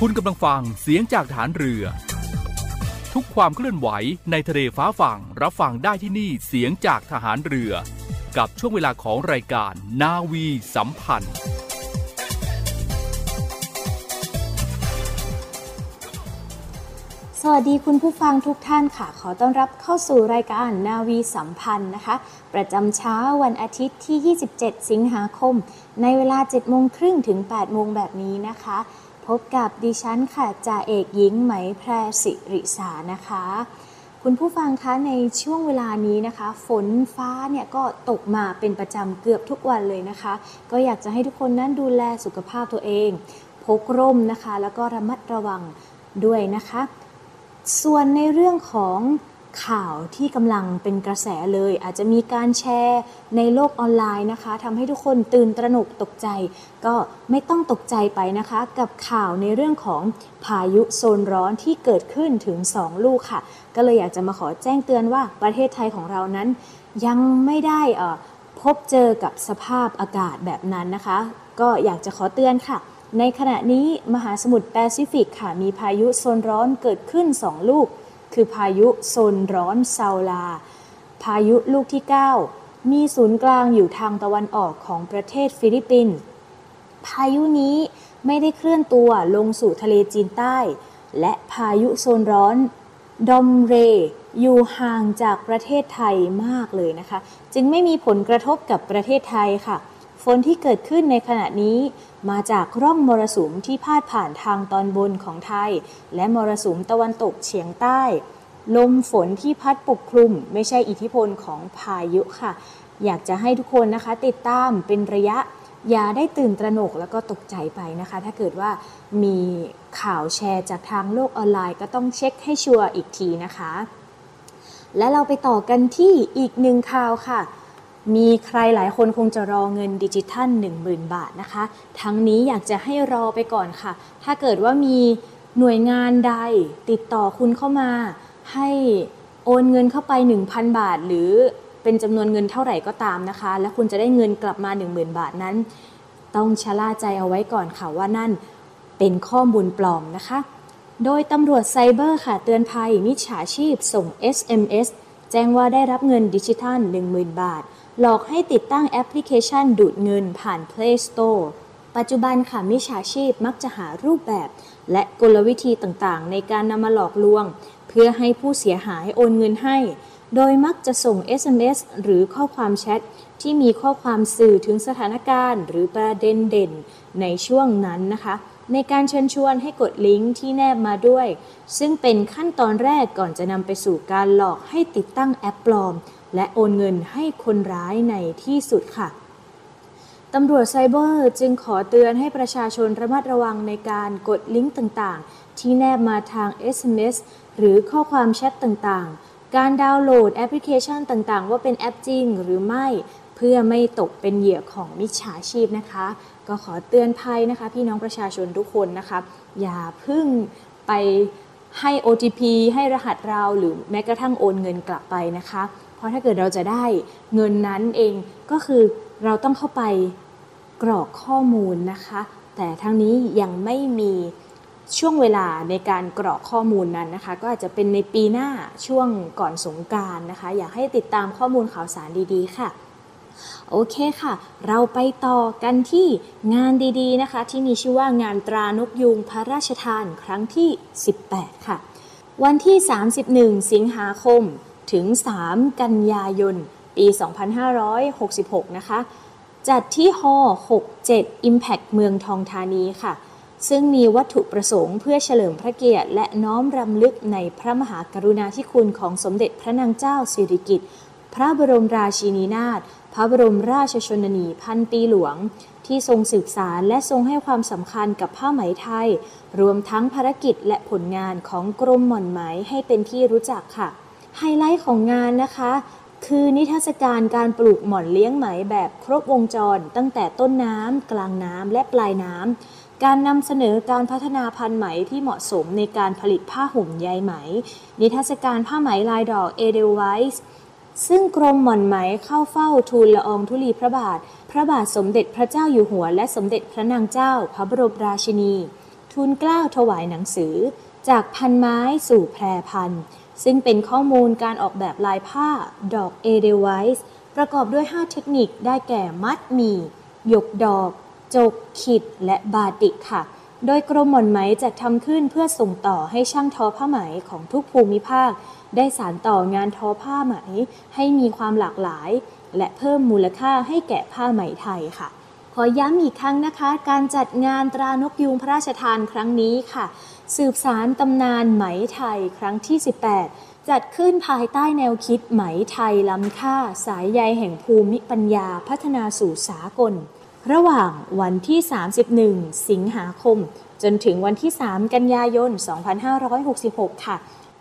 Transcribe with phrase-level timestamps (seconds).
[0.00, 1.84] คุณกำลังฟังเสียงจากฐานเรือ
[3.14, 3.88] ทุกความเคลื่อนไหว
[4.30, 7.72] ในทะเลฟ้าฝั่งรับฟังได้ที่นี่เสียงจากทหารเรือ
[8.36, 9.72] กับช่วงเวลาของรายการ
[10.02, 11.34] นาวีสัมพันธ์
[17.40, 22.14] สวัสดีคุณผู้ฟังทุกท่านค่ะ ขอต้อนรับเข้าสู่รายการนาวีสัมพันธ์นะคะ
[22.54, 25.54] ประจำเช้าวันอาทิตย์ที่ 27 สิงหาคม
[26.02, 28.78] ในเวลา7โมงครึ่งถึง 8 โมงแบบนี้นะคะ
[29.26, 31.90] พบกับดิฉันค่ะจ่าเอกหญิงไหมแพร
[32.22, 33.44] สิริสานะคะ
[34.22, 35.12] คุณผู้ฟังคะใน
[35.42, 40.32] ช่วงเวลานี้นะคะ ฝนฟ้าเนี่ยก็ตกมาเป็นประจำเกือบทุกวันเลยนะคะ
[40.70, 43.10] ก็อยากจะให้ทุกคนนั้นดูแลสุขภาพตัวเอง
[43.64, 45.62] พกร่มนะคะ แล้วก็ระมัดระวัง
[46.24, 46.82] ด้วยนะคะ
[47.82, 48.98] ส่วนในเรื่องของ
[49.64, 53.00] ข่าวที่กำลังเป็นกระแสเลย อาจจะมีการแชร์
[53.36, 56.28] ในโลกออนไลน์นะคะทำให้ทุกคนตื่นตระหนกตกใจ
[56.84, 56.94] ก็
[57.30, 60.02] ไม่ต้องตกใจไปนะคะ กับข่าวในเรื่องของ
[60.44, 63.40] พายุโซนร้อนที่เกิดขึ้นถึง 2 ลูกค่ะ
[63.76, 66.48] ก็เลยอยากจะมาขอแจ้งเตือนว่าประเทศไทยของเรานั้น
[67.06, 67.82] ยังไม่ได้
[68.60, 71.18] พบเจอกับสภาพอากาศแบบนั้นนะคะ
[71.60, 72.78] ก็อยากจะขอเตือนค่ะ
[73.18, 77.86] ในขณะนี้มหาสมุทรแปซิฟิกค่ะ มีพายุโซนร้อนเกิดขึ้น 2 ลูก
[78.34, 80.44] คือพายุโซนร้อนซาลา
[81.22, 82.04] พายุลูกที่
[82.46, 86.16] 9 มีศูนย์กลางอยู่ทางตะวันออกของประเทศฟิลิปปินส์
[87.06, 87.76] พายุนี้
[88.26, 90.58] ไม่ได้เคลื่อนตัวลงสู่ทะเลจีนใต้
[91.20, 92.56] และพายุโซนร้อน
[93.28, 93.74] ดอมเร
[94.40, 97.18] อยู่ห่างจากประเทศไทยมากเลยนะคะ
[97.54, 99.76] จึงไม่มีผลกระทบกับประเทศไทยค่ะ
[100.24, 101.78] ฝนที่เกิดขึ้นในขณะนี้
[102.30, 105.70] มาจากร่องมรสุมที่พาดผ่านทางตอนบนของไทย
[106.14, 108.02] และมรสุมตะวันตกเฉียงใต้
[108.76, 112.52] ลมฝนที่พัดปกคลุม ไม่ใช่อิทธิพลของพายุค่ะ
[113.04, 115.38] อยากจะให้ทุกคนนะคะ ติดตามเป็นระยะ
[115.90, 118.70] อย่าได้ตื่นตระหนกแล้วก็ตกใจไปนะคะ ถ้าเกิดว่า
[119.22, 119.38] มี
[120.00, 123.72] ข่าวแชร์จากทางโลกออนไลน์ ก็ต้องเช็คให้ชัวร์อีกทีนะคะ
[124.98, 127.40] และเราไปต่อกันที่อีกหนึ่งข่าวค่ะ
[128.14, 130.48] มีใครหลายคนคงจะรอเงินดิจิทัล
[130.82, 131.64] 10,000 บาทนะคะ
[132.00, 133.92] ทั้งนี้อยากจะให้รอไปก่อนค่ะ
[134.24, 134.98] ถ้าเกิดว่ามี
[135.58, 136.34] หน่วยงานใด
[136.90, 137.90] ติดต่อคุณเข้ามา
[138.52, 138.68] ให้
[139.44, 140.12] โอนเงินเข้าไป
[140.46, 141.30] 1,000 บาท หรือ
[141.82, 145.56] เป็นจำนวนเงินเท่าไหร่ก็ตามนะคะ และคุณจะได้เงินกลับมา 10,000 บาทนั้น
[146.36, 148.30] ต้องชะล่าใจเอาไว้ก่อนค่ะว่านั่น
[148.98, 150.38] เป็นข้อมูลปลอมนะคะ
[151.04, 154.88] โดยตำรวจไซเบอร์ค่ะเตือนภัยมิจฉาชีพส่ง SMS
[155.32, 156.78] แจ้งว่าได้รับเงินดิจิทัล
[157.10, 157.62] 10,000 บาท
[158.00, 161.44] หลอกให้ติดตั้งแอปพลิเคชันดูดเงินผ่าน Play Store
[161.96, 164.48] ปัจจุบันค่ะมิจฉาชีพมักจะหารูปแบบ
[164.92, 167.44] และกลวิธีต่างๆ ในการนำมาหลอกลวง
[167.88, 169.78] เพื่อให้ผู้เสียหายโอนเงินให้
[170.34, 173.00] โดยมักจะส่ง SMS หรือข้อความแชท
[173.40, 176.72] ที่มีข้อความสื่อถึงสถานการณ์ หรือประเด็นเด่น
[177.20, 178.34] ในช่วงนั้นนะคะ
[178.72, 181.26] ในการเชิญชวนให้กดลิงก์ที่แนบมาด้วย
[181.78, 185.94] ซึ่งเป็นขั้นตอนแรกก่อนจะนำไปสู่การหลอกให้ติดตั้งแอปปลอม
[186.34, 188.14] และโอนเงินให้คนร้ายใน
[188.44, 189.08] ที่สุดค่ะ
[190.34, 197.16] ตำรวจไซเบอร์จึงขอเตือนให้ประชาชนระมัดระวังในการกดลิงก์ต่างๆ ที่แนบมาทาง SMS
[197.58, 202.86] หรือข้อความแชทต่างๆ การดาวน์โหลดแอปพลิเคชันต่างๆ ว่าเป็นแอปจริงหรือไม่
[203.36, 206.06] เพื่อไม่ตกเป็นเหยื่อของมิจฉาชีพนะคะ
[206.48, 209.18] ก็ขอเตือนภัยนะคะ พี่น้องประชาชนทุกคนนะคะ
[209.60, 210.26] อย่าเพิ่ง
[210.86, 210.92] ไป
[211.80, 212.40] ให้ OTP
[212.74, 215.62] ให้รหัสเราหรือแม้กระทั่งโอนเงินกลับไปนะคะ
[216.04, 216.84] ราะถ้าเกิดเราจะได้
[217.34, 218.14] เงินนั้นเอง
[218.50, 218.82] ก็คือ
[219.24, 219.82] เราต้องเข้าไป
[220.82, 222.20] กรอกข้อมูลนะคะ
[222.56, 224.12] แต่ทั้งนี้ยังไม่มี
[224.98, 228.48] ช่วงเวลาในการกรอกข้อมูลนั้นนะคะ ก็อาจจะเป็นในปีหน้า
[228.86, 229.08] ช่วง
[229.40, 232.68] ก่อนสงการนะคะ อยากให้ติดตามข้อมูลข่าวสารดีๆ ค่ะ
[233.70, 234.34] โอเคค่ะ
[234.66, 236.08] เราไปต่อกันที่
[236.54, 240.70] งานดีๆนะคะ ที่มีชื่อว่างานตรานกยูงพระราชทานครั้งที่
[241.18, 241.76] 18 ค่ะ
[242.44, 242.76] วันที่
[243.24, 244.42] 31 สิงหาคม
[244.92, 245.06] ถึง
[245.42, 246.56] 3 กันยายน
[246.96, 247.06] ปี
[247.90, 248.98] 2566 นะคะ
[249.68, 250.36] จัดที่ฮอ
[250.90, 253.14] 67 Impact เมืองทองธานีค่ะ
[253.68, 260.88] ซึ่งมีวัตถุประสงค์เพื่อเฉลิมพระเกียรติ และน้อมรำลึกในพระมหากรุณาธิคุณของสมเด็จพระนางเจ้าสิริกิติ์
[261.34, 262.80] พระบรมราชินีนาถ
[263.14, 265.36] พระบรมราชชนนีพันปีหลวง
[265.86, 269.08] ที่ทรงสืบสารและทรงให้ความสำคัญกับผ้าไหมไทย
[269.60, 273.88] รวมทั้งภารกิจและผลงานของกรมหม่อนไหมให้เป็นที่รู้จักค่ะ
[274.38, 275.72] ไฮไลท์ของงานนะคะ
[276.26, 287.32] คือนิทรรศการการปลูกหม่อนเลี้ยงไหมแบบครบวงจร ตั้งแต่ต้นน้ำ กลางน้ำและปลายน้ำ การนำเสนอการพัฒนาพันธุ์ไหมที่เหมาะสมในการผลิตผ้าห่มใยไหม
[288.00, 290.02] นิทรรศการผ้าไหมลายดอกเอเดลไว
[290.32, 290.42] ส์
[291.08, 294.18] ซึ่งกรมหม่อนไหมเข้าเฝ้าทูลละอองธุลีพระบาท
[294.50, 298.54] พระบาทสมเด็จพระเจ้าอยู่หัว และสมเด็จพระนางเจ้า พระบรมราชินี
[299.12, 300.54] ทูลเกล้าถวายหนังสือ
[301.08, 301.78] จากพันไม้
[302.08, 303.02] สู่แพรพันธุ์
[303.42, 305.48] ซึ่งเป็นข้อมูลการออกแบบลายผ้า
[305.94, 307.04] ดอกเอเดไวส์
[307.36, 309.78] ประกอบด้วย 5 เทคนิคได้แก่มัดหมี่
[310.28, 310.90] หยกดอก
[311.34, 311.52] จก
[311.82, 313.22] ขิด และบาติกค่ะ
[313.66, 318.30] โดยกรมหม่อนไหมจัดทำขึ้นเพื่อส่งต่อให้ช่างทอผ้าไหมของทุกภูมิภาค
[318.76, 320.34] ได้สานต่องานทอผ้าไหม
[320.94, 322.10] ให้มีความหลากหลาย
[322.56, 325.08] และเพิ่มมูลค่าให้แก่ผ้าไหมไทยค่ะ
[325.56, 329.86] ขอย้ำอีกครั้งนะคะ การจัดงานตรานกยูงพระราชทานครั้งนี้ค่ะ
[330.36, 331.64] สืบสารตำนานไหม
[331.94, 332.78] ไทยครั้งที่
[333.22, 335.42] 18 จัดขึ้นภายใต้แนวคิดไหม
[335.72, 336.56] ไทยล้ำค่า
[336.86, 339.94] สายใยแห่งภูมิปัญญาพัฒนาสู่สากล
[340.52, 340.90] ระหว่าง
[341.20, 341.60] วันที่
[342.14, 343.38] 31 สิงหาคม
[343.82, 345.50] จนถึงวันที่ 3 กันยายน
[346.28, 347.16] 2566 ค่ะ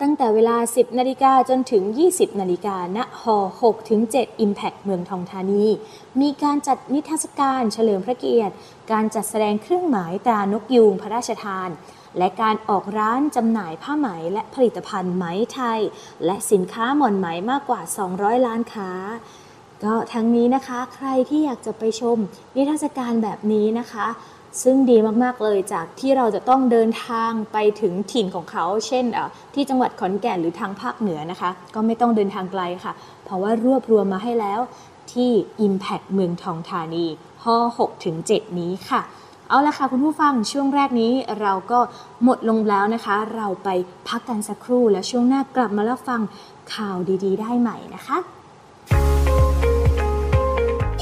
[0.05, 5.65] ตั้งแต่เวลา 10 นาฬิกาจนถึง 20 นาฬิกาณฮอ6ถึง7 Impact เมืองทองธานี
[6.21, 8.53] มีการจัดนิทรรศการเฉลิมพระเกียรติ
[8.91, 11.69] การจัดแสดงเครื่องหมายตรานกยูงพระราชทาน
[12.17, 15.79] และการออกร้านจำหน่ายผ้าไหมและผลิตภัณฑ์ไหมไทย
[16.25, 17.81] และสินค้าหม่อนไหมมากกว่า
[18.13, 18.91] 200 ล้านค้า
[19.83, 22.17] ก็ทั้งนี้นะคะใครที่อยากจะไปชม
[22.55, 24.07] นิทรรศการแบบนี้นะคะ
[24.61, 29.05] ซึ่งดีมากๆเลยจากที่เราจะต้องเดินทางไปถึงถิ่นของเขา เช่น
[29.53, 32.93] ที่จังหวัดขอนแก่นหรือทางภาคเหนือนะคะ ก็ไม่ต้องเดินทางไกลค่ะ
[33.25, 34.59] เพราะว่ารวบรวมมาให้แล้ว
[35.13, 35.31] ที่
[35.65, 37.05] Impact เมืองทองธานี
[37.43, 37.45] ฮ
[37.77, 39.01] 6ถึง7นี้ค่ะ
[39.49, 41.11] เอาละค่ะคุณผู้ฟังช่วงแรกนี้
[41.41, 41.79] เราก็
[42.23, 43.69] หมดลงแล้วนะคะ เราไป
[44.07, 46.21] พักกันสักครู่แล้วช่วงหน้ากลับมาแล้วฟัง
[46.73, 48.17] ข่าวดีๆ ได้ใหม่นะคะ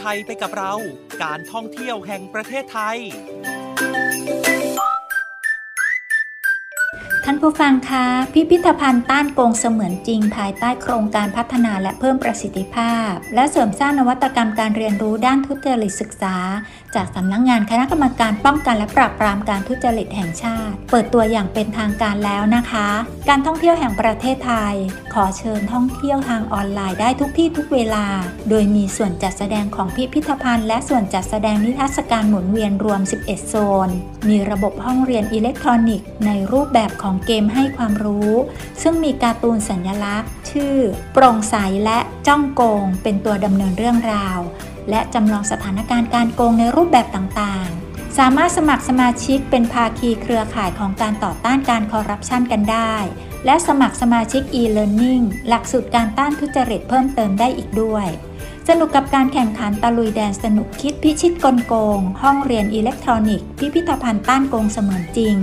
[0.00, 0.72] ไทยไปกับเรา
[1.22, 2.98] การท่องเที่ยวแห่งประเทศไทย
[7.24, 16.36] ท่านผู้ฟังคะพิพิธภัณฑ์ต้านโกงเสมือนจริง ภายใต้โครงการพัฒนาและเพิ่มประสิทธิภาพ และเสริมสร้างนวัตกรรมการเรียนรู้ด้านทุจริตศึกษา
[16.96, 22.88] จากสำนักงงานคณะกรรมการป้องกันและปราบปรามการทุจริตแห่งชาติ เปิดตัวอย่างเป็นทางการแล้วนะคะ
[23.28, 24.74] การท่องเที่ยวแห่งประเทศไทย
[25.14, 28.06] ขอเชิญท่องเที่ยวทางออนไลน์ได้ทุกที่ทุกเวลา
[28.48, 33.54] โดยมีส่วนจัดแสดงของพิพิธภัณฑ์ และส่วนจัดแสดงนิทรรศการหมุนเวียนรวม 11 โซ
[33.86, 33.88] น
[34.28, 38.32] มีระบบห้องเรียนอิเล็กทรอนิกส์ ในรูปแบบของเกมให้ความรู้
[38.82, 40.76] ซึ่งมีการ์ตูนสัญลักษณ์ ชื่อ
[41.12, 44.40] โปร่งใสและจ้องโกง เป็นตัวดำเนินเรื่องราว
[44.90, 52.94] และจำลองสถานการณ์การโกงในรูปแบบต่างๆ สามารถสมัครสมาชิกเป็นภาคีเครือข่ายของการต่อต้านการคอร์รัปชันกันได้
[53.46, 58.06] และสมัครสมาชิก e-learning หลักสูตรการต้านทุจริตเพิ่มเติมได้อีกด้วย
[58.68, 65.36] สนุกกับการแข่งขันตะลุยแดนสนุกคิดพิชิตกลโกง ห้องเรียนอิเล็กทรอนิกส์พิพิธภัณฑ์ต้านโกงเสมือนจริง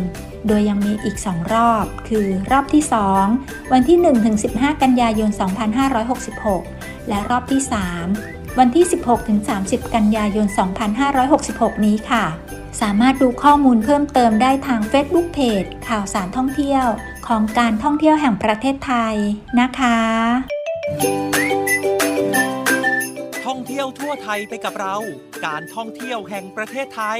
[0.47, 2.83] โดยยังมีอีก 2 รอบ คือรอบที่
[3.27, 3.97] 2 วันที่
[4.41, 5.29] 1-15 กันยายน
[6.39, 8.85] 2566 และรอบที่ 3 วันที่
[9.39, 10.47] 16-30 กันยายน
[11.15, 12.25] 2566 นี้ค่ะ
[12.81, 16.85] สามารถดูข้อมูลเพิ่มเติมได้ทาง Facebook Page ข่าวสารท่องเที่ยว
[17.27, 19.15] ของการท่องเที่ยวแห่งประเทศไทย
[19.59, 19.99] นะคะ
[23.45, 24.95] ท่องเที่ยวทั่วไทยไปกับเรา
[25.45, 27.19] การท่องเที่ยวแห่งประเทศไทย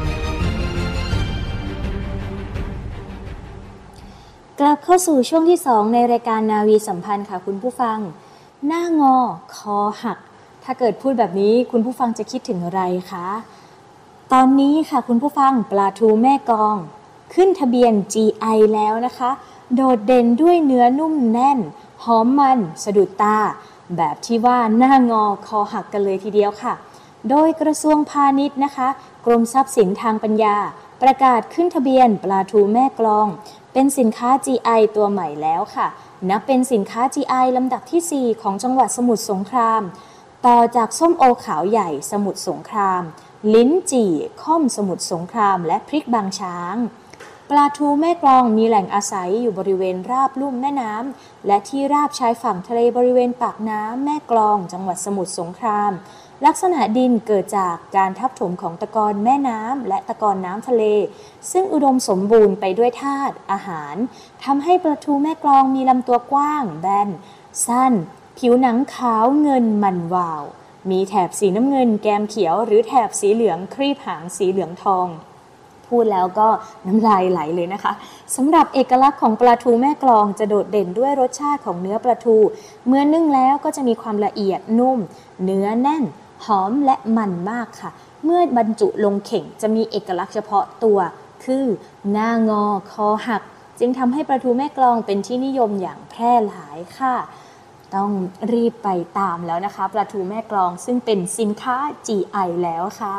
[4.63, 7.97] กลับเข้าสู่ช่วงที่ 2 ในรายการนาวีสัมพันธ์ค่ะคุณผู้ฟัง
[8.67, 9.17] หน้างอ
[9.55, 10.17] คอหัก
[10.63, 13.27] ถ้าเกิดพูดแบบนี้คุณผู้ฟังจะคิดถึงอะไรคะ
[14.33, 16.75] ตอนนี้ค่ะคุณผู้ฟังปลาทูแม่กอง
[17.33, 19.31] ขึ้นทะเบียน GI แล้วนะคะ
[19.75, 21.59] โดดเด่นด้วยเนื้อนุ่มแน่น
[22.03, 23.37] หอมมัน สะดุดตา
[23.97, 26.73] แบบที่ว่าหน้างอคอหักกันเลยทีเดียวค่ะ
[27.29, 28.87] โดยกระทรวงพาณิชย์นะคะ
[29.25, 30.55] กรมทรัพย์สินทางปัญญา
[31.01, 33.27] ประกาศขึ้นทะเบียนปลาทูแม่กลอง
[33.73, 35.87] เป็นสินค้า GI ตัวใหม่แล้วค่ะ
[36.29, 39.81] นับเป็นสินค้า GI ลำดับที่ 4 ของจังหวัดสมุทรสงคราม
[40.45, 43.01] ต่อจากส้มโอขาวใหญ่สมุทรสงคราม
[43.53, 44.13] ลิ้นจี่
[44.43, 46.75] ค่อมสมุทรสงคราม และพริกบางช้าง
[47.49, 55.91] ปลาทูแม่กลองมีแหล่งอาศัยอยู่บริเวณราบลุ่มแม่น้ำและที่ราบชายฝั่งทะเลบริเวณปากน้ำแม่กลองจังหวัดสมุทรสงคราม
[56.47, 60.83] ลักษณะดินเกิดจากการทับถมของตะกอนแม่น้ำและตะกอนน้ำทะเล
[61.51, 63.95] ซึ่งอุดมสมบูรณ์ไปด้วยธาตุอาหาร
[64.43, 67.09] ทำให้ปลาทูแม่กลองมีลำตัวกว้าง แบน
[67.67, 67.93] สั้น
[68.37, 70.43] ผิวหนังขาวเงินมันวาว
[70.89, 75.07] มีแถบสีน้ำเงินแกมเขียว หรือแถบสีเหลืองครีบหางสีเหลืองทอง
[75.87, 76.47] พูดแล้วก็
[76.87, 77.93] น้ำลายไหลเลยนะคะ
[78.35, 82.37] สำหรับเอกลักษณ์ของปลาทูแม่กลองจะโดดเด่นด้วยรสชาติของเนื้อปลาทู
[82.87, 84.99] เมื่อนึ่งแล้วก็จะมีความละเอียดนุ่ม
[85.43, 86.03] เนื้อแน่น
[86.45, 87.91] หอมและมันมากค่ะ
[88.23, 90.99] เมื่อบรรจุลงเข่งจะมีเอกลักษณ์เฉพาะตัว
[91.43, 91.65] คือ
[92.11, 93.43] หน้างอคอหัก
[93.79, 97.15] จึงทำให้ปลาทูแม่กลองเป็นที่นิยมอย่างแพร่หลายค่ะ
[97.95, 98.11] ต้อง
[98.51, 103.17] รีบไปตามแล้วนะคะปลาทูแม่กลองซึ่งเป็นสินค้า GI แล้วค่ะ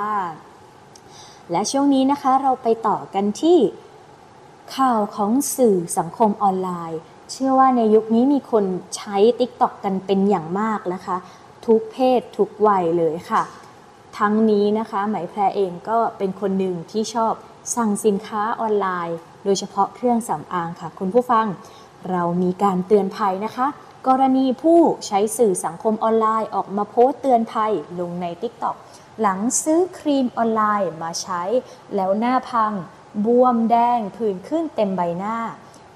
[1.51, 3.59] และช่วงนี้นะคะเราไปต่อกันที่
[4.77, 7.01] ข่าวของสื่อสังคมออนไลน์
[7.31, 8.65] เชื่อว่าในยุคนี้มีคน
[8.97, 11.17] ใช้ TikTok กันเป็นอย่างมากนะคะ
[11.67, 13.43] ทุกเพศทุกวัยเลยค่ะ
[14.19, 17.33] ทั้งนี้นะคะไหมแพรเองก็เป็นคนหนึ่งที่ชอบ
[17.77, 21.47] สั่งสินค้าออนไลน์ โดยเฉพาะเครื่องสำอางค่ะ คุณผู้ฟัง
[22.11, 23.67] เรามีการเตือนภัยนะคะ
[24.09, 28.77] กรณีผู้ใช้สื่อสังคมออนไลน์ออกมาโพสต์เตือนภัยลงใน TikTok
[29.21, 31.43] หลังซื้อครีมออนไลน์มาใช้
[31.95, 32.73] แล้วหน้าพัง
[33.25, 35.37] บวมแดงผื่นขึ้นเต็มใบหน้า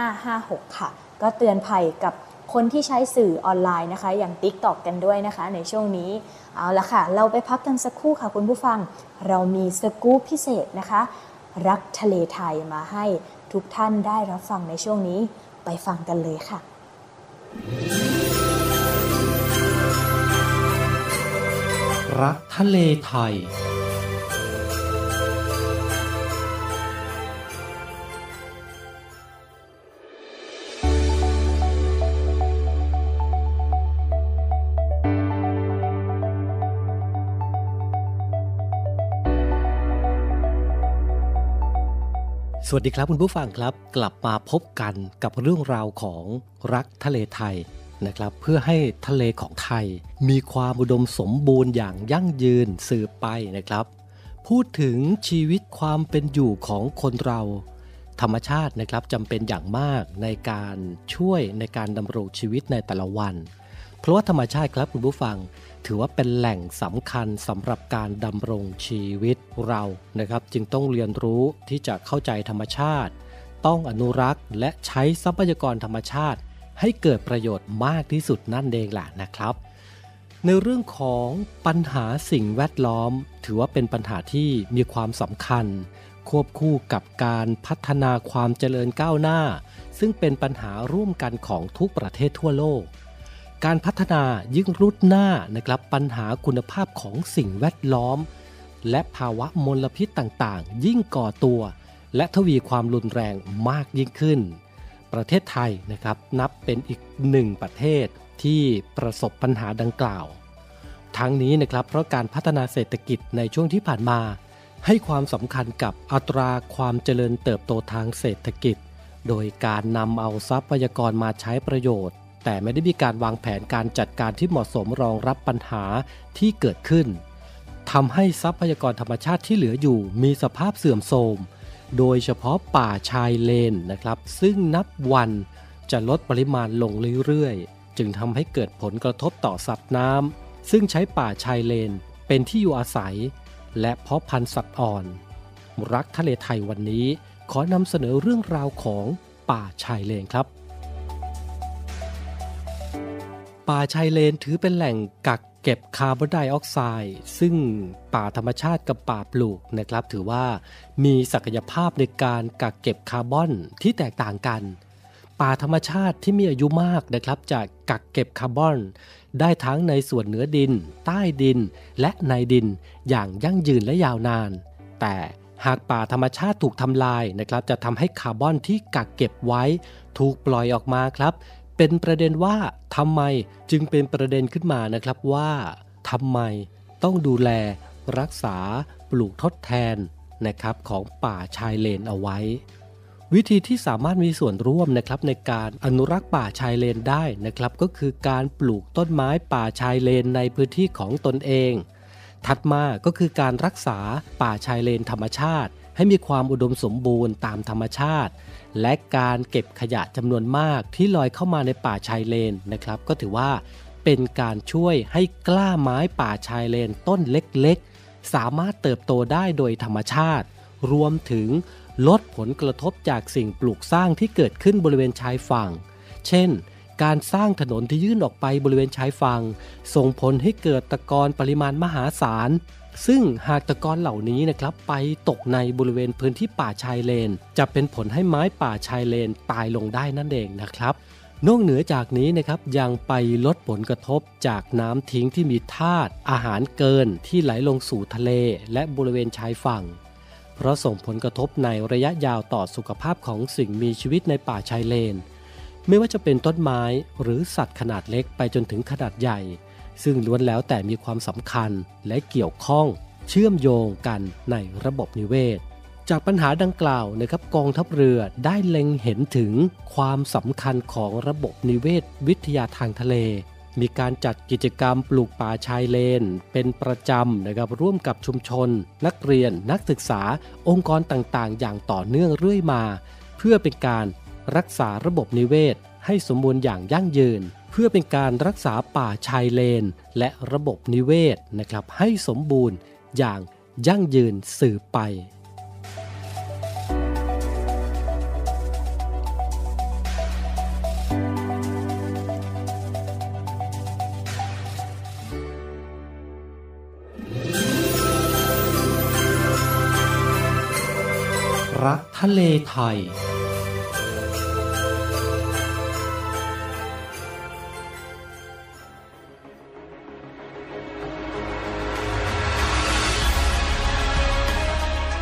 [0.05, 0.89] 1556 ค่ะ
[1.21, 2.13] ก็เตือนภัยกับ
[2.53, 6.11] คนที่ใช้สื่อออนไลน์นะคะ อย่าง TikTok กันด้วยนะคะ ในช่วงนี้
[6.55, 8.79] เอาละค่ะ เราไปพักกันสักครู่ค่ะคุณผู้ฟัง
[9.27, 11.01] เรามีสกู๊ปพิเศษนะคะ
[11.67, 13.05] รักทะเลไทยมาให้
[13.51, 15.19] ทุกท่านได้รับฟังในช่วงนี้
[15.65, 16.59] ไปฟังกันเลยค่ะ
[22.21, 23.33] รักทะเลไทย
[42.73, 46.23] สวัสดีครับคุณผู้ฟังครับ กลับมาพบกันกับเรื่องราวของ
[46.73, 47.55] รักทะเลไทย
[48.05, 49.85] นะครับ เพื่อให้ทะเลของไทย
[50.29, 53.85] มีความอุดมสมบูรณ์อย่างยั่งยืนสืบไปนะครับ
[54.47, 54.97] พูดถึง
[55.27, 57.41] ชีวิตความเป็นอยู่ของคนเรา
[58.21, 60.77] ธรรมชาตินะครับจำเป็นอย่างมากในการ
[61.15, 63.35] ช่วยในการดำรงชีวิตในแต่ละวัน
[63.99, 65.37] เพราะว่าธรรมชาติครับคุณผู้ฟัง
[65.85, 69.83] ถือว่าเป็นแหล่งสำคัญสำหรับการดำรงชีวิตเรา
[70.19, 73.13] นะครับ จึงต้องเรียนรู้ที่จะเข้าใจธรรมชาติ
[73.65, 76.39] ต้องอนุรักษ์และใช้ทรัพยากรธรรมชาติ
[76.79, 79.55] ให้เกิดประโยชน์มากที่สุดนั่นเองแหละนะครับ
[80.45, 81.27] ในเรื่องของ
[81.67, 83.11] ปัญหาสิ่งแวดล้อม
[83.45, 85.65] ถือว่าเป็นปัญหาที่มีความสำคัญ
[86.29, 89.39] ควบคู่กับการพัฒนาความเจริญก้าวหน้า
[89.99, 92.81] ซึ่งเป็นปัญหาร่วมกันของทุกประเทศทั่วโลก
[93.67, 94.23] การพัฒนา
[94.55, 98.17] ยิ่งรุดหน้านะครับปัญหาคุณภาพของสิ่งแวดล้อม
[98.89, 101.61] และภาวะมลพิษต่างๆ ยิ่งก่อตัว
[102.15, 103.35] และทวีความรุนแรง
[103.69, 104.39] มากยิ่งขึ้น
[105.13, 108.05] ประเทศไทยนะครับนับเป็นอีกหนึ่งประเทศ
[108.43, 108.61] ที่
[108.97, 110.25] ประสบปัญหาดังกล่าว
[111.17, 114.19] ทั้งนี้นะครับเพราะการพัฒนาเศรษฐกิจในช่วงที่ผ่านมา
[114.85, 118.77] ให้ความสำคัญกับอัตราความเจริญเติบโตทางเศรษฐกิจ
[119.27, 125.83] โดยการนำเอาทรัพยากรมาใช้ประโยชน์ แต่ไม่ได้มีการวางแผนการจัดการที่เหมาะสมรองรับปัญหา
[126.37, 127.07] ที่เกิดขึ้น
[127.91, 131.37] ทำให้ทรัพยากรธรรมชาติที่เหลืออยู่มีสภาพเสื่อมโทรม
[131.97, 135.31] โดยเฉพาะป่าชายเลนนะครับ ซึ่งนับวัน
[135.91, 136.93] จะลดปริมาณลง
[137.25, 141.91] เรื่อยๆ จึงทำให้เกิดผลกระทบต่อสัตว์น้ำซึ่งใช้ป่าชายเลน
[142.27, 143.15] เป็นที่อยู่อาศัย
[143.79, 145.05] และเพาะพันธุ์สัตว์อ่อน
[145.93, 147.05] รักทะเลไทยวันนี้
[147.51, 149.05] ขอนำเสนอเรื่องราวของ
[149.51, 150.45] ป่าชายเลนครับ
[153.71, 157.55] ป่าชายเลนถือเป็นแหล่งกักเก็บคาร์บอนไดออกไซด์ซึ่ง
[158.13, 160.45] ป่าธรรมชาติกับป่าปลูกนะครับ ถือว่า
[161.03, 164.61] มีศักยภาพในการกักเก็บคาร์บอนที่แตกต่างกัน
[165.41, 168.77] ป่าธรรมชาติที่มีอายุมากนะครับจะกักเก็บคาร์บอน
[169.39, 170.71] ได้ทั้งในส่วนเหนือดิน
[171.05, 171.59] ใต้ดิน
[171.99, 172.67] และในดิน
[173.09, 174.51] อย่างยั่งยืนและยาวนาน
[175.01, 175.15] แต่
[175.65, 179.63] หากป่าธรรมชาติถูกทำลายนะครับ จะทำให้คาร์บอนที่กักเก็บไว้
[180.17, 181.33] ถูกปล่อยออกมาครับ
[181.83, 182.57] เป็นประเด็นว่า
[182.97, 183.21] ทำไม
[183.71, 185.51] จึงเป็นประเด็นขึ้นมานะครับว่า
[186.09, 186.39] ทำไม
[187.03, 187.49] ต้องดูแล
[188.19, 188.57] รักษา
[189.09, 189.95] ปลูกทดแทน
[190.47, 192.37] นะครับของป่าชายเลนเอาไว้
[193.33, 201.73] วิธีที่สามารถมีส่วนร่วมนะครับในการอนุรักษ์ป่าชายเลนได้นะครับก็คือการปลูกต้นไม้ป่าชายเลนในพื้นที่ของตนเอง
[202.45, 203.99] ถัดมาก็คือการรักษา
[204.41, 208.33] ป่าชายเลนธรรมชาติ ให้มีความอุดมสมบูรณ์ตามธรรมชาติ
[208.81, 213.49] และการเก็บขยะจำนวนมากที่ลอยเข้ามาในป่าชายเลนนะครับ ก็ถือว่า
[214.03, 220.45] เป็นการช่วยให้กล้าไม้ป่าชายเลนต้นเล็กๆ สามารถเติบโตได้โดยธรรมชาติ
[220.91, 221.47] รวมถึง
[222.07, 225.69] ลดผลกระทบจากสิ่งปลูกสร้างที่เกิดขึ้นบริเวณชายฝั่ง
[226.27, 226.49] เช่น
[227.03, 229.41] การสร้างถนนที่ยื่นออกไปบริเวณชายฝั่ง
[229.95, 232.49] ส่งผลให้เกิดตะกอนปริมาณมหาศาล
[233.05, 234.93] ซึ่งหากตะกอนเหล่านี้นะครับไป
[235.29, 240.93] ตกในบริเวณพื้นที่ป่าชายเลน จะเป็นผลให้ไม้ป่าชายเลนตายลงได้นั่นเองนะครับ
[241.47, 243.13] นอกเหนือจากนี้นะครับยังไป
[243.45, 248.31] ลดผลกระทบจากน้ำทิ้งที่มีธาตุอาหารเกินที่ไหลลงสู่ทะเล
[248.73, 249.83] และบริเวณชายฝั่ง
[250.55, 255.15] เพราะส่งผลกระทบในระยะยาวต่อสุขภาพของสิ่งมีชีวิตในป่าชายเลน
[255.87, 256.81] ไม่ว่าจะเป็นต้นไม้
[257.21, 259.39] หรือสัตว์ขนาดเล็กไปจนถึงขนาดใหญ่
[260.03, 261.71] ซึ่งล้วนแล้วแต่มีความสำคัญ
[262.07, 262.87] และเกี่ยวข้อง
[263.29, 265.59] เชื่อมโยงกันในระบบนิเวศ
[266.09, 269.51] จากปัญหาดังกล่าวนะครับกองทัพเรือได้เล็งเห็นถึง
[269.93, 273.15] ความสำคัญของระบบนิเวศ วิทยาทางทะเล
[273.79, 278.69] มีการจัดกิจกรรมปลูกป่าชายเลน เป็นประจำนะครับร่วมกับชุมชน
[279.05, 280.21] นักเรียน นักศึกษา
[280.69, 282.83] องค์กรต่างๆ อย่างต่อเนื่องเรื่อยมา
[283.37, 284.05] เพื่อเป็นการ
[284.55, 285.75] รักษาระบบนิเวศ
[286.05, 289.85] ให้สมบูรณ์อย่างยั่งยืน เพื่อเป็นการรักษาป่าชายเลน
[290.17, 292.77] และระบบนิเวศนะครับให้สมบูรณ์
[293.17, 293.39] อย่าง
[293.87, 294.99] ยั่งยืนสืบไป
[311.85, 312.99] รักทะเลไทย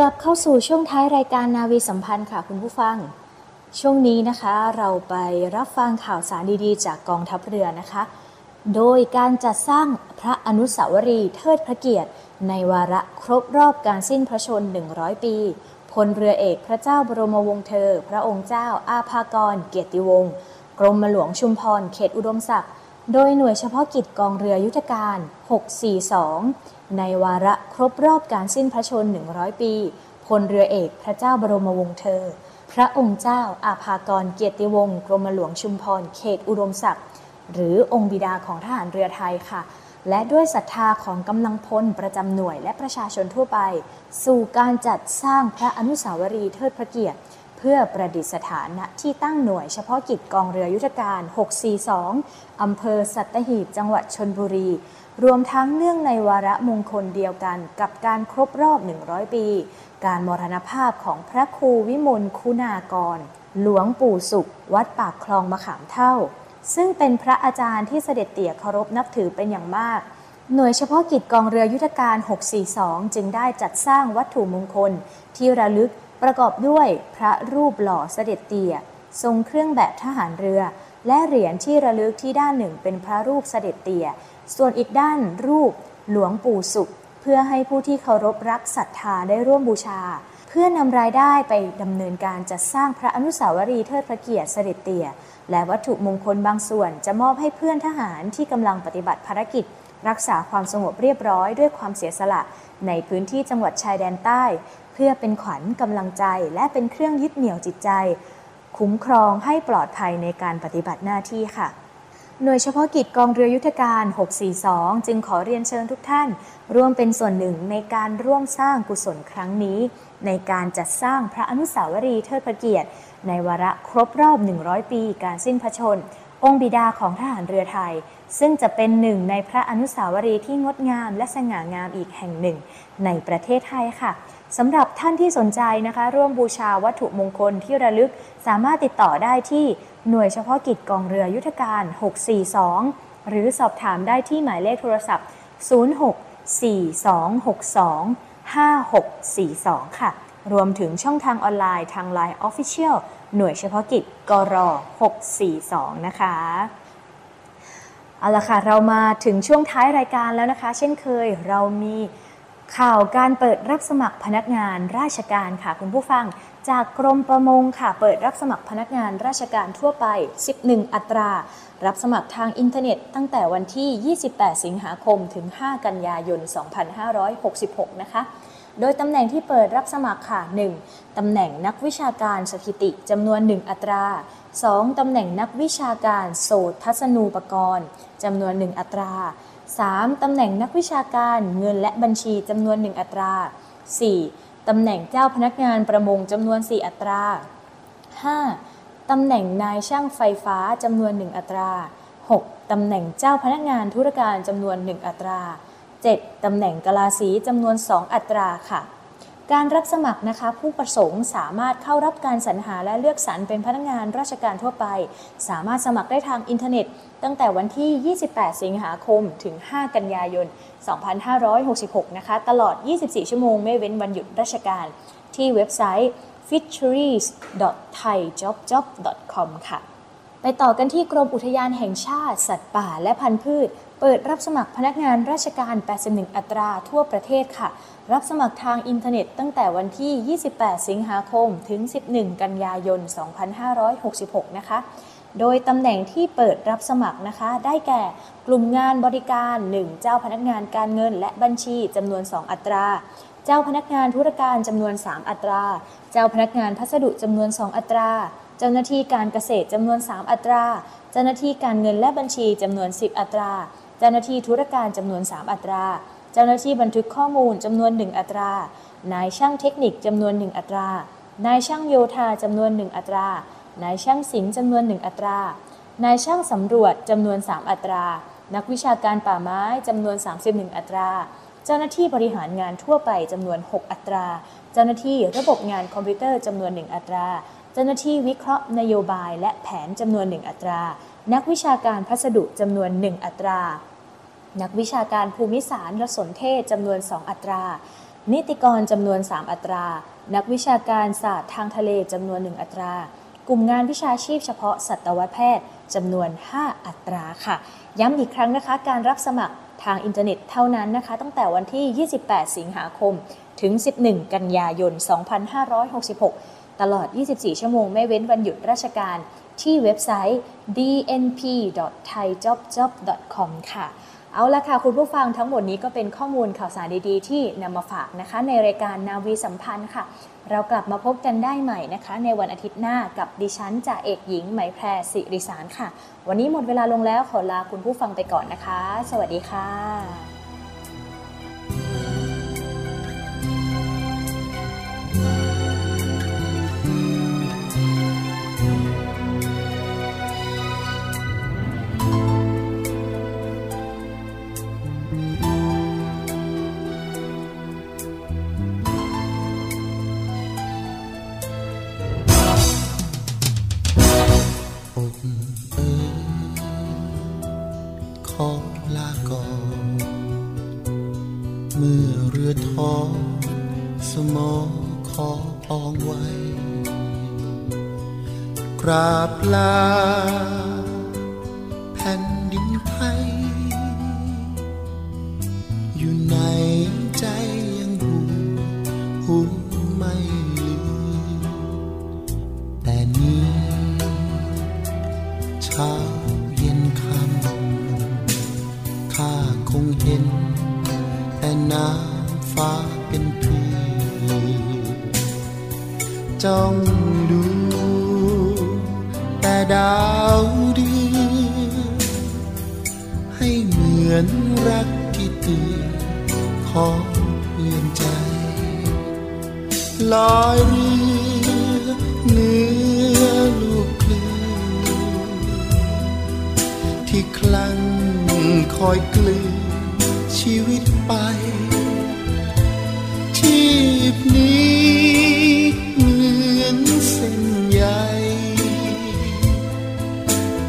[0.00, 2.96] กลับเข้าสู่ช่วงท้ายรายการนาวีสัมพันธ์ค่ะคุณผู้ฟัง
[3.78, 5.14] ช่วงนี้นะคะเราไป
[5.56, 8.02] รับฟังข่าวสารดีๆ จากกองทัพเรือนะคะ
[8.74, 9.86] โดยการจัดสร้าง
[10.20, 12.10] พระอนุสาวรีย์เทิดพระเกียรติ
[12.48, 15.36] ในวาระครบรอบการสิ้นพระชน 100 ปี
[15.92, 20.32] พลเรือเอกพระเจ้าบรมวงศ์เธอ พระองค์เจ้าอาภากร เกียรติวงศ์
[20.78, 22.72] กรมหลวงชุมพรเขตอุดมศักดิ์
[23.12, 25.18] โดยหน่วยเฉพาะกิจกองเรือยุทธการ
[26.08, 29.72] 642 ในวาระ รบรอบการสิ้นพระชน 100 ปี
[30.26, 32.22] พลเรือเอกพระเจ้าบรมวงศ์เธอ
[32.72, 37.04] พระองค์เจ้าอาภากรเกียรติวงศ์กรมหลวงชุมพรเขตอุดมศักดิ์
[37.52, 39.60] หรือองค์บิดาของทหารเรือไทยค่ะ
[40.08, 43.58] และด้วยศรัทธาของกำลังพลประจำหน่วยและประชาชนทั่วไป
[44.24, 47.18] สู่การจัดสร้างพระอนุสาวรีย์เทิดพระเกียรติ
[47.58, 51.20] เพื่อประดิษฐานณที่ตั้งหน่วยเฉพาะกิจกองเรือยุทธการ
[51.90, 54.68] 642 อำเภอสัตหีบ จังหวัดชนบุรี
[55.24, 59.46] รวมทั้งเนื่องในวาระมงคลเดียวกันกับการครบรอบ 100 ปี
[60.04, 63.18] การมรณภาพของพระครูวิมลคุณากร
[63.60, 66.14] หลวงปู่สุข วัดปากคลองมะขามเท่า
[66.74, 70.00] ซึ่งเป็นพระอาจารย์ที่เสด็จเตี่ยเคารพนับถือเป็นอย่างมาก
[70.54, 72.16] หน่วยเฉพาะกิจกองเรือยุทธการ
[72.66, 74.92] 642 จึงได้จัดสร้างวัตถุมงคล
[75.36, 75.90] ที่ระลึก
[76.22, 78.74] ประกอบด้วยพระรูปหล่อเสด็จเตี่ย
[79.22, 80.62] ทรงเครื่องแบบทหารเรือ
[81.06, 84.06] และเหรียญที่ระลึกที่ด้านหนึ่งเป็นพระรูปเสด็จเตี่ย
[84.56, 85.72] ส่วนอีกด้านรูป
[86.10, 90.00] หลวงปู่สุข เพื่อให้ผู้ที่เคารพรักศรัทธาได้ร่วมบูชา
[90.48, 95.06] เพื่อนำรายได้ไปดำเนินการจัดสร้างพระอนุสาวรีย์เทิดพระเกียรติเสด็จเตี่ย
[95.50, 99.64] และวัตถุมงคลบางส่วนจะมอบให้เพื่อนทหารที่กำลังปฏิบัติภารกิจ
[100.08, 102.42] รักษาความสงบเรียบร้อยด้วยความเสียสละ
[102.86, 104.44] ในพื้นที่จังหวัดชายแดนใต้
[104.94, 107.90] เพื่อเป็นขวัญกำลังใจ และเป็นเครื่องยึดเหนี่ยวจิตใจ
[108.78, 111.68] คุ้มครองให้ปลอดภัยในการปฏิบัติหน้าที่ค่ะ
[112.44, 114.04] หน่วยเฉพาะกิจกองเรือยุทธการ
[114.54, 116.28] 642 จึงขอเรียนเชิญทุกท่าน
[116.74, 119.78] ร่วมเป็นส่วนหนึ่งในการร่วมสร้างกุศลครั้งนี้
[120.26, 122.88] ในการจัดสร้างพระอนุสาวรีย์เทิดพระเกียรติ
[123.28, 125.98] ในวาระครบรอบ 100 ปีการสิ้นพระชน
[126.44, 127.94] องค์บิดาของทหารเรือไทย
[128.38, 132.56] ซึ่งจะเป็นหนึ่งในพระอนุสาวรีย์ที่งดงามและสง่างามอีกแห่งหนึ่ง
[133.04, 134.12] ในประเทศไทยค่ะ
[134.56, 138.10] สำหรับท่านที่สนใจนะคะ ร่วมบูชาวัตถุมงคลที่ระลึก
[138.46, 139.66] สามารถติดต่อได้ที่
[140.10, 141.82] หน่วยเฉพาะกิจกองเรือยุทธการ
[142.56, 145.26] 642 หรือสอบถามได้ที่หมายเลขโทรศัพท์
[145.68, 145.70] 064262
[148.54, 150.10] 5642 ค่ะ
[150.52, 152.96] รวมถึงช่องทางออนไลน์ทาง Line Official
[153.36, 154.56] หน่วยเฉพาะกิจกร
[155.30, 156.36] 642 นะคะ
[158.20, 161.96] เอาละค่ะ เรามาถึงช่วงท้ายรายการแล้วนะคะ เช่นเคยเรามี
[162.76, 166.24] ข่าวการเปิดรับสมัครพนักงานราชการค่ะคุณผู้ฟัง
[166.68, 170.06] จากกรมประมงค่ะเปิดรับสมัครพนักงานราชการทั่วไป
[170.50, 171.30] 11 อัตรา
[171.86, 176.40] รับสมัครทางอินเทอร์เน็ต ตั้งแต่วันที่ 28 สิงหาคมถึง 5 กันยายน
[177.20, 178.22] 2566 นะคะ
[178.80, 180.40] โดยตำแหน่งที่เปิดรับสมัครค่ะ
[180.80, 181.18] 1.
[181.18, 184.04] ตำแหน่งนักวิชาการสถิติจำนวน 1 อัตรา
[184.52, 184.98] 2.
[184.98, 187.86] ตำแหน่งนักวิชาการโสตทัศนูปกรณ์
[188.24, 189.12] จำนวน 1 อัตรา
[189.76, 190.22] 3.
[190.22, 193.32] ตำแหน่งนักวิชาการเงินและบัญชีจำนวน 1 อัตรา
[194.00, 194.68] 4.
[194.68, 197.22] ตำแหน่งเจ้าพนักงานประมงจำนวน 4 อัตรา
[198.32, 199.10] 5.
[199.10, 201.70] ตำแหน่งนายช่างไฟฟ้าจำนวน 1 อัตรา
[202.20, 202.70] 6.
[202.70, 205.40] ตำแหน่งเจ้าพนักงานธุรการจำนวน 1 อัตรา
[205.92, 206.44] 7.
[206.44, 208.80] ตำแหน่งกลาสีจำนวน 2 อัตราค่ะ
[209.54, 214.86] การรับสมัครนะคะผู้ประสงค์สามารถเข้ารับการสรรหาและเลือกสรรเป็นพนักงานราชการทั่วไป
[215.48, 216.86] สามารถสมัครได้ทางอินเทอร์เน็ต
[217.22, 220.46] ตั้งแต่วันที่ 28 สิงหาคมถึง 5 กันยายน
[221.52, 224.86] 2566 นะคะ ตลอด 24 ชั่วโมงไม่เว้นวันหยุดราชการ
[225.36, 226.10] ที่เว็บไซต์
[226.48, 229.78] fisheries.thaijobjob.com ค่ะ
[230.42, 233.68] ไปต่อกันที่กรมอุทยานแห่งชาติ สัตว์ป่าและพันธุ์พืช
[234.00, 235.74] เปิดรับสมัครพนักงานราชการ
[236.06, 237.68] 81 อัตราทั่วประเทศค่ะ
[238.12, 241.80] รับสมัครทางอินเทอร์เน็ตตั้งแต่วันที่ 28 สิงหาคม ถึง
[242.10, 243.00] 11 กันยายน
[243.78, 244.78] 2566 นะคะ
[245.40, 248.02] โดยตำแหน่งที่เปิดรับสมัครนะคะ ได้แก่
[248.46, 252.86] กลุ่มงานบริการ 1 เจ้าพนักงานการเงินและบัญชีจำนวน 2 อัตรา
[253.46, 255.62] เจ้าพนักงานธุรการจำนวน 3 อัตรา
[256.12, 258.10] เจ้าพนักงานพัสดุจำนวน 2 อัตรา
[258.58, 260.64] เจ้าหน้าที่การเกษตรจำนวน 3 อัตรา
[261.12, 263.52] เจ้าหน้าที่การเงินและบัญชีจำนวน 10 อัตรา
[263.98, 265.84] เจ้าหน้าที่ธุรการจำนวน 3 อัตรา
[266.32, 268.50] เจ้าหน้าที่บันทึกข้อมูลจำนวน 1 อัตรา
[269.12, 270.88] นายช่างเทคนิคจำนวน 1 อัตรา
[271.46, 273.26] นายช่างโยธาจำนวน 1 อัตรา
[273.82, 275.38] นายช่างศิลป์จำนวน 1 อัตรา
[276.04, 278.04] นายช่างสำรวจจำนวน 3 อัตรา
[278.54, 281.08] นักวิชาการป่าไม้จำนวน 31 อัตรา
[281.64, 284.26] เจ้าหน้าที่บริหารงานทั่วไปจำนวน 6 อัตรา
[284.72, 287.26] เจ้าหน้าที่ระบบงานคอมพิวเตอร์จำนวน 1 อัตรา
[287.72, 290.80] เจ้าหน้าที่วิเคราะห์นโยบายและแผนจำนวน 1 อัตรา
[291.32, 293.60] นักวิชาการพัสดุจำนวน 1 อัตรา
[294.62, 297.62] นักวิชาการภูมิสารและสนเทศจำนวน 2 อัตรา
[298.32, 299.84] นิติกรจำนวน 3 อัตรา
[300.34, 302.92] นักวิชาการศาสตร์ทางทะเลจำนวน 1 อัตรา
[303.48, 307.56] กลุ่มงานวิชาชีพเฉพาะสัตวแพทย์จำนวน 5 อัตราค่ะ
[308.00, 313.12] ย้ำอีกครั้งนะคะ การรับสมัครทางอินเทอร์เน็ตเท่านั้นนะคะ ตั้งแต่วันที่ 28 สิงหาคม
[313.60, 313.72] ถึง
[314.04, 314.92] 11 กันยายน
[315.66, 319.18] 2566 ตลอด 24 ชั่วโมงไม่เว้นวันหยุดราชการ
[319.62, 320.40] ที่เว็บไซต์
[320.76, 323.86] dnp.thaijobjob.com ค่ะ
[324.38, 330.04] เอาละค่ะ คุณผู้ฟังทั้งหมดนี้ก็เป็นข้อมูลข่าวสารดีๆ ที่นำมาฝากนะคะ ในรายการนาวีสัมพันธ์ค่ะ
[330.50, 335.88] เรากลับมาพบกันได้ใหม่นะคะ ในวันอาทิตย์หน้ากับดิฉันจ่าเอกหญิงไหมแพรสิริสารค่ะ
[336.28, 340.37] วันนี้หมดเวลาลงแล้วขอลาคุณผู้ฟังไปก่อนนะคะ สวัสดีค่ะ
[420.14, 420.92] ลอยเรื
[421.86, 421.88] อ
[422.30, 422.54] เหนื
[423.22, 423.26] อ
[423.60, 424.26] ลูกคลื่
[425.30, 425.40] น
[427.08, 427.78] ที่คลั่ง
[428.76, 429.56] คอยกลืน
[430.38, 431.12] ชีวิตไป
[433.38, 433.62] ชี
[434.14, 434.78] พนี้
[435.94, 436.16] เหมื
[436.62, 436.78] อน
[437.10, 437.40] เส้น
[437.70, 437.82] ใย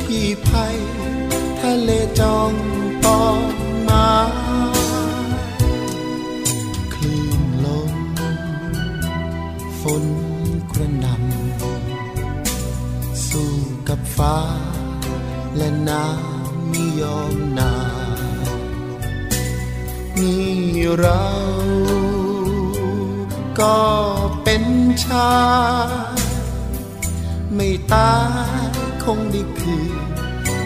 [0.03, 0.77] ที่ภัย
[1.59, 2.53] ทะเลจอง
[9.99, 10.01] น
[10.71, 13.53] กระนำสู้
[13.89, 14.37] กับฟ้า
[15.57, 17.73] และน้ำไม่ยอมนา
[20.19, 20.49] นี่
[20.99, 21.25] เรา
[23.59, 23.79] ก็
[24.43, 24.63] เป็น
[25.03, 25.31] ชา
[27.55, 28.15] ไม่ตา
[28.61, 28.69] ย
[29.03, 29.99] คงได้คืน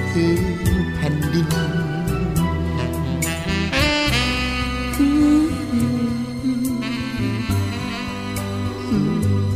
[0.09, 0.52] พื้น
[9.03, 9.52] ล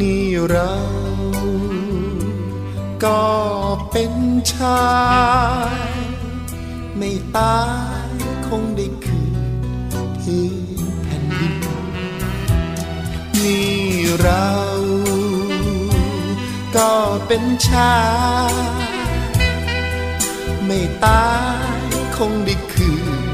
[0.00, 0.74] นี่เรา
[3.04, 3.24] ก็
[3.90, 4.14] เป็น
[4.52, 4.86] ชา
[5.74, 5.76] ย
[6.96, 7.58] ไม่ตา
[8.06, 8.10] ย
[8.46, 9.34] คงได้คืน
[10.20, 10.44] พื้
[10.82, 11.56] นแผ่นดิน
[13.42, 13.80] นี่
[14.20, 14.50] เรา
[16.76, 16.92] ก็
[17.26, 17.96] เป็นชา
[18.52, 18.54] ย
[20.66, 21.26] ไม่ตา
[21.78, 22.90] ยคงได้คื
[23.24, 23.25] น